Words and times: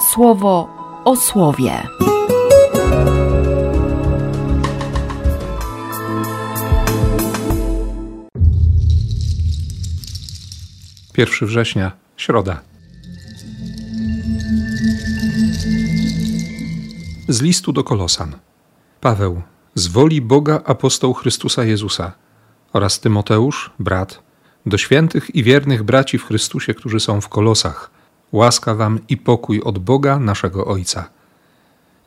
słowo 0.00 0.68
o 1.04 1.16
słowie. 1.16 1.82
Pierwszy 11.12 11.46
września, 11.46 11.92
środa. 12.16 12.60
Z 17.28 17.42
listu 17.42 17.72
do 17.72 17.84
Kolosan. 17.84 18.36
Paweł, 19.00 19.42
z 19.74 19.86
woli 19.86 20.20
Boga 20.20 20.60
apostoł 20.64 21.14
Chrystusa 21.14 21.64
Jezusa 21.64 22.12
oraz 22.72 23.00
Tymoteusz, 23.00 23.70
brat, 23.78 24.22
do 24.66 24.78
świętych 24.78 25.34
i 25.34 25.42
wiernych 25.42 25.82
braci 25.82 26.18
w 26.18 26.24
Chrystusie, 26.24 26.74
którzy 26.74 27.00
są 27.00 27.20
w 27.20 27.28
Kolosach. 27.28 27.97
Łaska 28.32 28.74
wam 28.74 28.98
i 29.08 29.16
pokój 29.16 29.60
od 29.60 29.78
Boga 29.78 30.18
naszego 30.18 30.66
Ojca. 30.66 31.08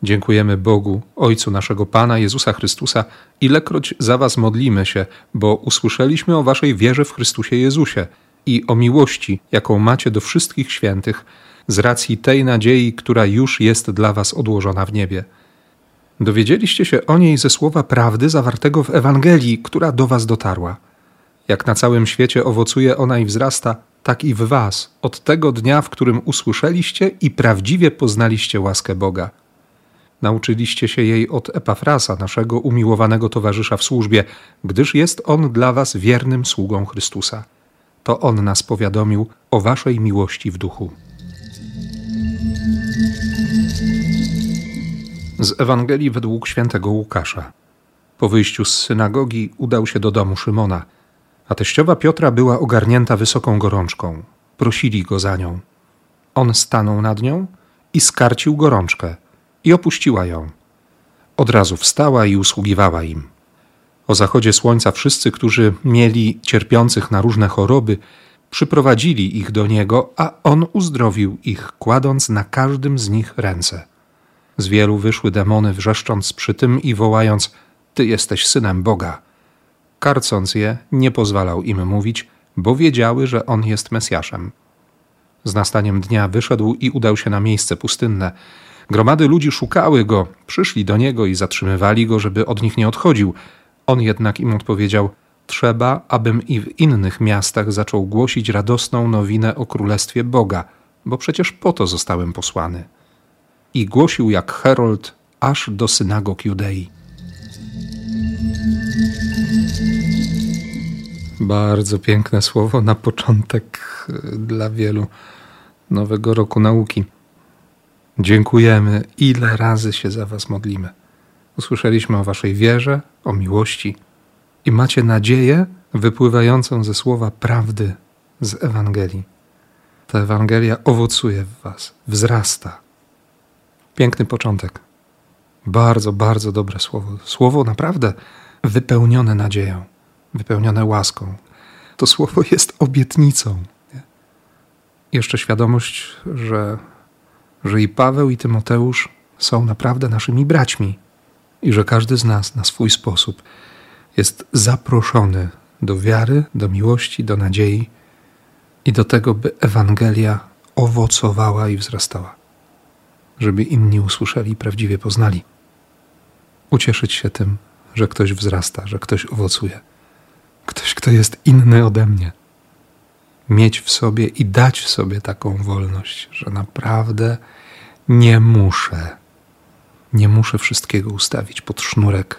Dziękujemy 0.03 0.57
Bogu, 0.57 1.01
Ojcu 1.15 1.51
naszego 1.51 1.85
Pana 1.85 2.17
Jezusa 2.17 2.53
Chrystusa, 2.53 3.05
ilekroć 3.41 3.93
za 3.99 4.17
was 4.17 4.37
modlimy 4.37 4.85
się, 4.85 5.05
bo 5.33 5.55
usłyszeliśmy 5.55 6.37
o 6.37 6.43
waszej 6.43 6.75
wierze 6.75 7.05
w 7.05 7.13
Chrystusie 7.13 7.55
Jezusie 7.55 8.07
i 8.45 8.63
o 8.67 8.75
miłości, 8.75 9.39
jaką 9.51 9.79
macie 9.79 10.11
do 10.11 10.19
wszystkich 10.19 10.71
świętych, 10.71 11.25
z 11.67 11.79
racji 11.79 12.17
tej 12.17 12.43
nadziei, 12.43 12.93
która 12.93 13.25
już 13.25 13.59
jest 13.59 13.91
dla 13.91 14.13
was 14.13 14.33
odłożona 14.33 14.85
w 14.85 14.93
niebie. 14.93 15.23
Dowiedzieliście 16.19 16.85
się 16.85 17.05
o 17.05 17.17
niej 17.17 17.37
ze 17.37 17.49
słowa 17.49 17.83
prawdy 17.83 18.29
zawartego 18.29 18.83
w 18.83 18.89
Ewangelii, 18.89 19.59
która 19.63 19.91
do 19.91 20.07
was 20.07 20.25
dotarła. 20.25 20.77
Jak 21.47 21.67
na 21.67 21.75
całym 21.75 22.07
świecie 22.07 22.43
owocuje 22.43 22.97
ona 22.97 23.19
i 23.19 23.25
wzrasta, 23.25 23.75
tak 24.03 24.23
i 24.23 24.33
w 24.33 24.37
was, 24.37 24.91
od 25.01 25.23
tego 25.23 25.51
dnia, 25.51 25.81
w 25.81 25.89
którym 25.89 26.21
usłyszeliście 26.25 27.11
i 27.21 27.31
prawdziwie 27.31 27.91
poznaliście 27.91 28.59
łaskę 28.59 28.95
Boga. 28.95 29.29
Nauczyliście 30.21 30.87
się 30.87 31.01
jej 31.01 31.29
od 31.29 31.55
Epafrasa, 31.55 32.15
naszego 32.15 32.59
umiłowanego 32.59 33.29
towarzysza 33.29 33.77
w 33.77 33.83
służbie, 33.83 34.23
gdyż 34.63 34.95
jest 34.95 35.21
on 35.25 35.51
dla 35.51 35.73
was 35.73 35.97
wiernym 35.97 36.45
sługą 36.45 36.85
Chrystusa. 36.85 37.43
To 38.03 38.19
on 38.19 38.43
nas 38.43 38.63
powiadomił 38.63 39.27
o 39.51 39.61
waszej 39.61 39.99
miłości 39.99 40.51
w 40.51 40.57
duchu. 40.57 40.91
Z 45.39 45.61
Ewangelii 45.61 46.11
według 46.11 46.47
świętego 46.47 46.89
Łukasza. 46.89 47.51
Po 48.17 48.29
wyjściu 48.29 48.65
z 48.65 48.85
synagogi 48.85 49.49
udał 49.57 49.87
się 49.87 49.99
do 49.99 50.11
domu 50.11 50.35
Szymona, 50.35 50.85
a 51.51 51.55
teściowa 51.55 51.95
Piotra 51.95 52.31
była 52.31 52.59
ogarnięta 52.59 53.17
wysoką 53.17 53.59
gorączką. 53.59 54.23
Prosili 54.57 55.03
go 55.03 55.19
za 55.19 55.37
nią. 55.37 55.59
On 56.35 56.53
stanął 56.53 57.01
nad 57.01 57.21
nią 57.21 57.47
i 57.93 57.99
skarcił 57.99 58.55
gorączkę 58.55 59.15
i 59.63 59.73
opuściła 59.73 60.25
ją. 60.25 60.49
Od 61.37 61.49
razu 61.49 61.77
wstała 61.77 62.25
i 62.25 62.35
usługiwała 62.35 63.03
im. 63.03 63.27
O 64.07 64.15
zachodzie 64.15 64.53
słońca 64.53 64.91
wszyscy, 64.91 65.31
którzy 65.31 65.73
mieli 65.85 66.39
cierpiących 66.41 67.11
na 67.11 67.21
różne 67.21 67.47
choroby, 67.47 67.97
przyprowadzili 68.49 69.37
ich 69.37 69.51
do 69.51 69.67
niego, 69.67 70.13
a 70.17 70.33
on 70.43 70.65
uzdrowił 70.73 71.37
ich, 71.43 71.71
kładąc 71.79 72.29
na 72.29 72.43
każdym 72.43 72.99
z 72.99 73.09
nich 73.09 73.33
ręce. 73.37 73.85
Z 74.57 74.67
wielu 74.67 74.97
wyszły 74.97 75.31
demony, 75.31 75.73
wrzeszcząc 75.73 76.33
przy 76.33 76.53
tym 76.53 76.81
i 76.81 76.95
wołając: 76.95 77.51
Ty 77.93 78.05
jesteś 78.05 78.47
synem 78.47 78.83
Boga. 78.83 79.30
Karcąc 80.01 80.55
je, 80.55 80.77
nie 80.91 81.11
pozwalał 81.11 81.63
im 81.63 81.85
mówić, 81.85 82.27
bo 82.57 82.75
wiedziały, 82.75 83.27
że 83.27 83.45
on 83.45 83.65
jest 83.65 83.91
Mesjaszem. 83.91 84.51
Z 85.43 85.55
nastaniem 85.55 86.01
dnia 86.01 86.27
wyszedł 86.27 86.75
i 86.79 86.89
udał 86.89 87.17
się 87.17 87.29
na 87.29 87.39
miejsce 87.39 87.77
pustynne. 87.77 88.31
Gromady 88.89 89.27
ludzi 89.27 89.51
szukały 89.51 90.05
go, 90.05 90.27
przyszli 90.47 90.85
do 90.85 90.97
niego 90.97 91.25
i 91.25 91.35
zatrzymywali 91.35 92.07
go, 92.07 92.19
żeby 92.19 92.45
od 92.45 92.61
nich 92.61 92.77
nie 92.77 92.87
odchodził. 92.87 93.33
On 93.87 94.01
jednak 94.01 94.39
im 94.39 94.55
odpowiedział: 94.55 95.09
Trzeba, 95.47 96.01
abym 96.07 96.47
i 96.47 96.59
w 96.59 96.79
innych 96.79 97.21
miastach 97.21 97.71
zaczął 97.71 98.05
głosić 98.05 98.49
radosną 98.49 99.07
nowinę 99.07 99.55
o 99.55 99.65
królestwie 99.65 100.23
Boga, 100.23 100.63
bo 101.05 101.17
przecież 101.17 101.51
po 101.51 101.73
to 101.73 101.87
zostałem 101.87 102.33
posłany 102.33 102.83
i 103.73 103.85
głosił 103.85 104.29
jak 104.29 104.51
herold 104.51 105.15
aż 105.39 105.69
do 105.69 105.87
synagog 105.87 106.45
Judei. 106.45 107.00
Bardzo 111.39 111.99
piękne 111.99 112.41
słowo 112.41 112.81
na 112.81 112.95
początek 112.95 113.79
e, 114.09 114.37
dla 114.37 114.69
wielu 114.69 115.07
nowego 115.89 116.33
roku 116.33 116.59
nauki. 116.59 117.05
Dziękujemy, 118.19 119.03
ile 119.17 119.57
razy 119.57 119.93
się 119.93 120.11
za 120.11 120.25
Was 120.25 120.49
modlimy. 120.49 120.89
Usłyszeliśmy 121.57 122.17
o 122.17 122.23
Waszej 122.23 122.53
wierze, 122.53 123.01
o 123.23 123.33
miłości 123.33 123.95
i 124.65 124.71
macie 124.71 125.03
nadzieję 125.03 125.65
wypływającą 125.93 126.83
ze 126.83 126.93
słowa 126.93 127.31
prawdy 127.31 127.95
z 128.41 128.63
Ewangelii. 128.63 129.23
Ta 130.07 130.19
Ewangelia 130.19 130.77
owocuje 130.83 131.43
w 131.43 131.61
Was, 131.63 131.93
wzrasta, 132.07 132.81
Piękny 133.95 134.25
początek. 134.25 134.79
Bardzo, 135.65 136.13
bardzo 136.13 136.51
dobre 136.51 136.79
słowo. 136.79 137.17
Słowo 137.23 137.63
naprawdę 137.63 138.13
wypełnione 138.63 139.35
nadzieją, 139.35 139.83
wypełnione 140.33 140.85
łaską. 140.85 141.35
To 141.97 142.07
słowo 142.07 142.41
jest 142.51 142.73
obietnicą. 142.79 143.63
Nie? 143.93 144.01
Jeszcze 145.11 145.37
świadomość, 145.37 146.15
że, 146.35 146.77
że 147.63 147.81
i 147.81 147.89
Paweł, 147.89 148.29
i 148.29 148.37
Tymoteusz 148.37 149.09
są 149.37 149.65
naprawdę 149.65 150.09
naszymi 150.09 150.45
braćmi 150.45 150.99
i 151.61 151.73
że 151.73 151.83
każdy 151.83 152.17
z 152.17 152.23
nas 152.23 152.55
na 152.55 152.63
swój 152.63 152.89
sposób 152.89 153.43
jest 154.17 154.45
zaproszony 154.51 155.49
do 155.81 155.99
wiary, 155.99 156.43
do 156.55 156.69
miłości, 156.69 157.23
do 157.23 157.37
nadziei 157.37 157.89
i 158.85 158.91
do 158.91 159.05
tego, 159.05 159.33
by 159.33 159.51
Ewangelia 159.59 160.39
owocowała 160.75 161.69
i 161.69 161.77
wzrastała 161.77 162.41
żeby 163.41 163.63
inni 163.63 163.99
usłyszeli 163.99 164.51
i 164.51 164.55
prawdziwie 164.55 164.97
poznali. 164.97 165.43
Ucieszyć 166.69 167.13
się 167.13 167.29
tym, 167.29 167.57
że 167.95 168.07
ktoś 168.07 168.33
wzrasta, 168.33 168.87
że 168.87 168.99
ktoś 168.99 169.25
owocuje, 169.25 169.79
ktoś, 170.65 170.93
kto 170.93 171.11
jest 171.11 171.41
inny 171.45 171.85
ode 171.85 172.05
mnie. 172.05 172.31
Mieć 173.49 173.79
w 173.79 173.91
sobie 173.91 174.27
i 174.27 174.45
dać 174.45 174.79
w 174.79 174.89
sobie 174.89 175.21
taką 175.21 175.57
wolność, 175.57 176.29
że 176.31 176.51
naprawdę 176.51 177.37
nie 178.07 178.39
muszę, 178.39 179.17
nie 180.13 180.27
muszę 180.27 180.57
wszystkiego 180.57 181.09
ustawić 181.09 181.61
pod 181.61 181.81
sznurek, 181.81 182.37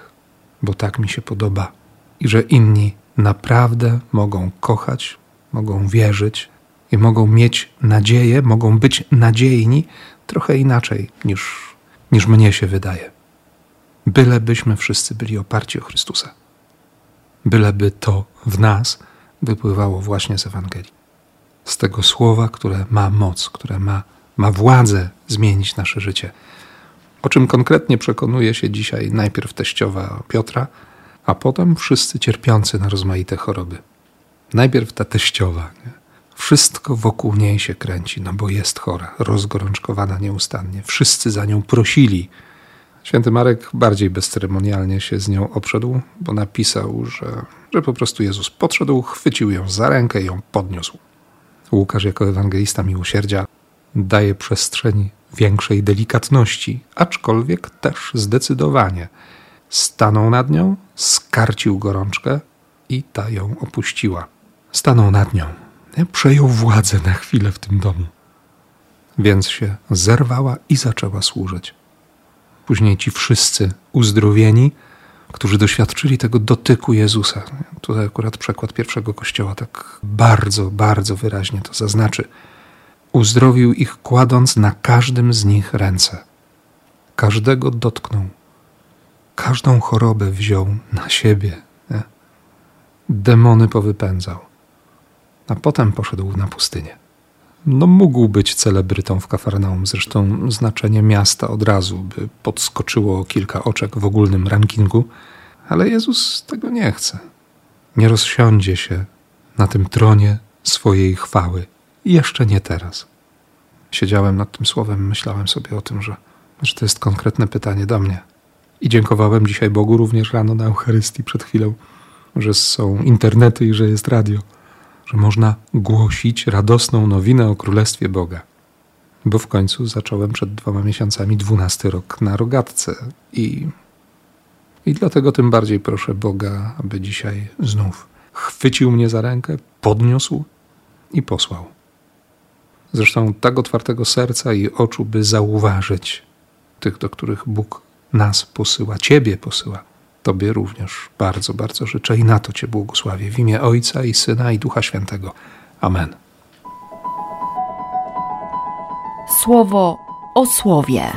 bo 0.63 0.75
tak 0.75 0.99
mi 0.99 1.09
się 1.09 1.23
podoba, 1.23 1.73
i 2.21 2.29
że 2.29 2.41
inni 2.41 2.95
naprawdę 3.17 4.01
mogą 4.13 4.51
kochać, 4.61 5.19
mogą 5.53 5.87
wierzyć 5.89 6.49
i 6.93 6.99
mogą 6.99 7.27
mieć 7.27 7.69
nadzieję, 7.83 8.43
mogą 8.43 8.79
być 8.79 9.05
nadziejni 9.11 9.87
trochę 10.27 10.57
inaczej 10.57 11.11
niż, 11.25 11.59
niż 12.13 12.27
mnie 12.27 12.53
się 12.53 12.67
wydaje. 12.67 13.11
Byleby 14.07 14.55
wszyscy 14.77 15.15
byli 15.15 15.39
oparci 15.39 15.81
o 15.81 15.85
Chrystusa. 15.85 16.35
Byleby 17.45 17.91
to 17.91 18.25
w 18.47 18.59
nas 18.59 18.99
wypływało 19.43 20.01
właśnie 20.01 20.39
z 20.39 20.47
Ewangelii. 20.47 20.93
Z 21.65 21.77
tego 21.77 22.03
słowa, 22.03 22.49
które 22.49 22.87
ma 22.91 23.11
moc, 23.11 23.51
które 23.51 23.79
ma, 23.79 24.03
ma 24.37 24.53
władzę 24.53 25.11
zmienić 25.29 25.77
nasze 25.77 26.01
życie. 26.01 26.33
O 27.23 27.29
czym 27.29 27.47
konkretnie 27.47 27.99
przekonuje 27.99 28.55
się 28.55 28.71
dzisiaj 28.71 29.11
najpierw 29.11 29.55
teściowa 29.55 30.23
Piotra, 30.29 30.67
a 31.27 31.35
potem 31.35 31.77
wszyscy 31.77 32.19
cierpiący 32.19 32.79
na 32.79 32.89
rozmaite 32.89 33.37
choroby. 33.37 33.79
Najpierw 34.55 34.93
ta 34.93 35.05
teściowa. 35.05 35.71
Nie? 35.87 35.93
Wszystko 36.35 36.97
wokół 36.97 37.37
niej 37.37 37.59
się 37.59 37.75
kręci, 37.75 38.21
no 38.21 38.33
bo 38.33 38.49
jest 38.49 38.79
chora, 38.79 39.15
rozgorączkowana 39.19 40.19
nieustannie. 40.19 40.83
Wszyscy 40.85 41.31
za 41.31 41.45
nią 41.45 41.63
prosili. 41.63 42.29
Święty 43.05 43.31
Marek 43.31 43.71
bardziej 43.75 44.11
bezceremonialnie 44.11 45.01
się 45.01 45.21
z 45.21 45.29
nią 45.29 45.53
obszedł, 45.53 46.01
bo 46.21 46.33
napisał, 46.33 47.05
że, 47.05 47.45
że 47.75 47.83
po 47.83 47.93
prostu 47.93 48.23
Jezus 48.23 48.51
podszedł, 48.51 49.03
chwycił 49.03 49.51
ją 49.51 49.71
za 49.71 49.89
rękę 49.89 50.23
i 50.23 50.25
ją 50.25 50.41
podniósł. 50.53 50.99
Łukasz, 51.73 52.05
jako 52.05 52.29
ewangelista 52.29 52.83
miłosierdzia, 52.83 53.47
daje 53.95 54.35
przestrzeń 54.35 55.11
większej 55.37 55.83
delikatności, 55.83 56.85
aczkolwiek 56.95 57.71
też 57.71 58.11
zdecydowanie. 58.15 59.09
Stanął 59.69 60.31
nad 60.31 60.51
nią, 60.51 60.77
skarcił 60.95 61.79
gorączkę 61.79 62.41
i 62.89 63.03
ta 63.03 63.31
ją 63.31 63.55
opuściła. 63.61 64.27
Stanął 64.73 65.11
nad 65.11 65.35
nią, 65.35 65.47
przejął 66.13 66.49
władzę 66.49 66.99
na 67.07 67.13
chwilę 67.13 67.53
w 67.53 67.59
tym 67.59 67.79
domu. 67.79 68.05
Więc 69.19 69.49
się 69.49 69.77
zerwała 69.91 70.57
i 70.69 70.77
zaczęła 70.77 71.23
służyć. 71.23 71.75
Później 72.67 72.97
ci 72.97 73.11
wszyscy 73.11 73.73
uzdrowieni, 73.93 74.73
którzy 75.33 75.59
doświadczyli 75.59 76.19
tego 76.19 76.39
dotyku 76.39 76.93
Jezusa. 76.93 77.43
Tutaj 77.81 78.07
akurat 78.07 78.37
przekład 78.37 78.73
pierwszego 78.73 79.15
kościoła 79.15 79.55
tak 79.55 80.01
bardzo, 80.03 80.71
bardzo 80.71 81.17
wyraźnie 81.17 81.61
to 81.61 81.75
zaznaczy. 81.75 82.29
uzdrowił 83.13 83.73
ich, 83.73 84.03
kładąc 84.03 84.57
na 84.57 84.71
każdym 84.83 85.33
z 85.33 85.45
nich 85.45 85.75
ręce. 85.75 86.25
Każdego 87.17 87.71
dotknął, 87.71 88.23
każdą 89.37 89.81
chorobę 89.81 90.31
wziął 90.31 90.77
na 90.93 91.09
siebie. 91.09 91.63
Nie? 91.91 92.03
Demony 93.09 93.69
powypędzał, 93.69 94.39
a 95.49 95.55
potem 95.55 95.93
poszedł 95.93 96.37
na 96.37 96.47
pustynię. 96.47 96.97
No, 97.67 97.87
mógł 97.87 98.29
być 98.29 98.55
celebrytą 98.55 99.21
w 99.21 99.29
Kafarnaum, 99.29 99.87
zresztą 99.87 100.51
znaczenie 100.51 101.03
miasta 101.03 101.49
od 101.49 101.63
razu 101.63 101.99
by 101.99 102.29
podskoczyło 102.43 103.25
kilka 103.25 103.65
oczek 103.65 103.99
w 103.99 104.05
ogólnym 104.05 104.49
rankingu, 104.49 105.05
ale 105.69 105.89
Jezus 105.89 106.45
tego 106.47 106.71
nie 106.71 106.93
chce. 106.93 107.19
Nie 107.97 108.09
rozsiądzie 108.09 108.77
się 108.77 109.05
na 109.59 109.67
tym 109.67 109.89
tronie 109.89 110.39
swojej 110.63 111.17
chwały. 111.17 111.67
Jeszcze 112.05 112.47
nie 112.47 112.61
teraz. 112.61 113.07
Siedziałem 113.91 114.37
nad 114.37 114.57
tym 114.57 114.67
słowem, 114.67 115.09
myślałem 115.09 115.49
sobie 115.49 115.77
o 115.77 115.81
tym, 115.81 116.03
że, 116.03 116.17
że 116.63 116.75
to 116.75 116.85
jest 116.85 116.99
konkretne 116.99 117.47
pytanie 117.47 117.87
do 117.87 117.99
mnie. 117.99 118.21
I 118.81 118.89
dziękowałem 118.89 119.47
dzisiaj 119.47 119.71
Bogu 119.71 119.97
również 119.97 120.33
rano 120.33 120.55
na 120.55 120.65
Eucharystii 120.65 121.25
przed 121.25 121.45
chwilą, 121.45 121.75
że 122.37 122.55
są 122.55 123.03
internety 123.03 123.67
i 123.67 123.75
że 123.75 123.89
jest 123.89 124.09
radio, 124.09 124.39
że 125.13 125.19
można 125.19 125.55
głosić 125.75 126.47
radosną 126.47 127.07
nowinę 127.07 127.49
o 127.49 127.57
Królestwie 127.57 128.09
Boga. 128.09 128.43
Bo 129.25 129.39
w 129.39 129.47
końcu 129.47 129.87
zacząłem 129.87 130.33
przed 130.33 130.55
dwoma 130.55 130.83
miesiącami 130.83 131.37
dwunasty 131.37 131.91
rok 131.91 132.21
na 132.21 132.37
rogatce 132.37 132.95
i, 133.33 133.69
i 134.87 134.95
dlatego 134.95 135.33
tym 135.33 135.51
bardziej 135.51 135.81
proszę 135.81 136.15
Boga, 136.15 136.75
aby 136.79 137.01
dzisiaj 137.01 137.49
znów 137.61 138.07
chwycił 138.33 138.91
mnie 138.91 139.09
za 139.09 139.21
rękę, 139.21 139.57
podniósł 139.81 140.45
i 141.13 141.23
posłał. 141.23 141.65
Zresztą 142.93 143.35
tak 143.35 143.59
otwartego 143.59 144.05
serca 144.05 144.53
i 144.53 144.71
oczu, 144.71 145.05
by 145.05 145.25
zauważyć 145.25 146.23
tych, 146.81 146.99
do 146.99 147.11
których 147.11 147.43
Bóg 147.47 147.83
nas 148.13 148.47
posyła, 148.47 148.99
Ciebie 148.99 149.37
posyła. 149.37 149.85
Tobie 150.23 150.53
również 150.53 151.09
bardzo, 151.19 151.55
bardzo 151.55 151.87
życzę 151.87 152.17
i 152.17 152.25
na 152.25 152.39
to 152.39 152.53
Cię 152.53 152.69
błogosławię 152.69 153.31
w 153.31 153.39
imię 153.39 153.61
Ojca 153.61 154.05
i 154.05 154.15
Syna 154.15 154.53
i 154.53 154.59
Ducha 154.59 154.83
Świętego. 154.83 155.33
Amen. 155.81 156.17
Słowo 159.43 159.99
o 160.35 160.47
słowie. 160.47 161.13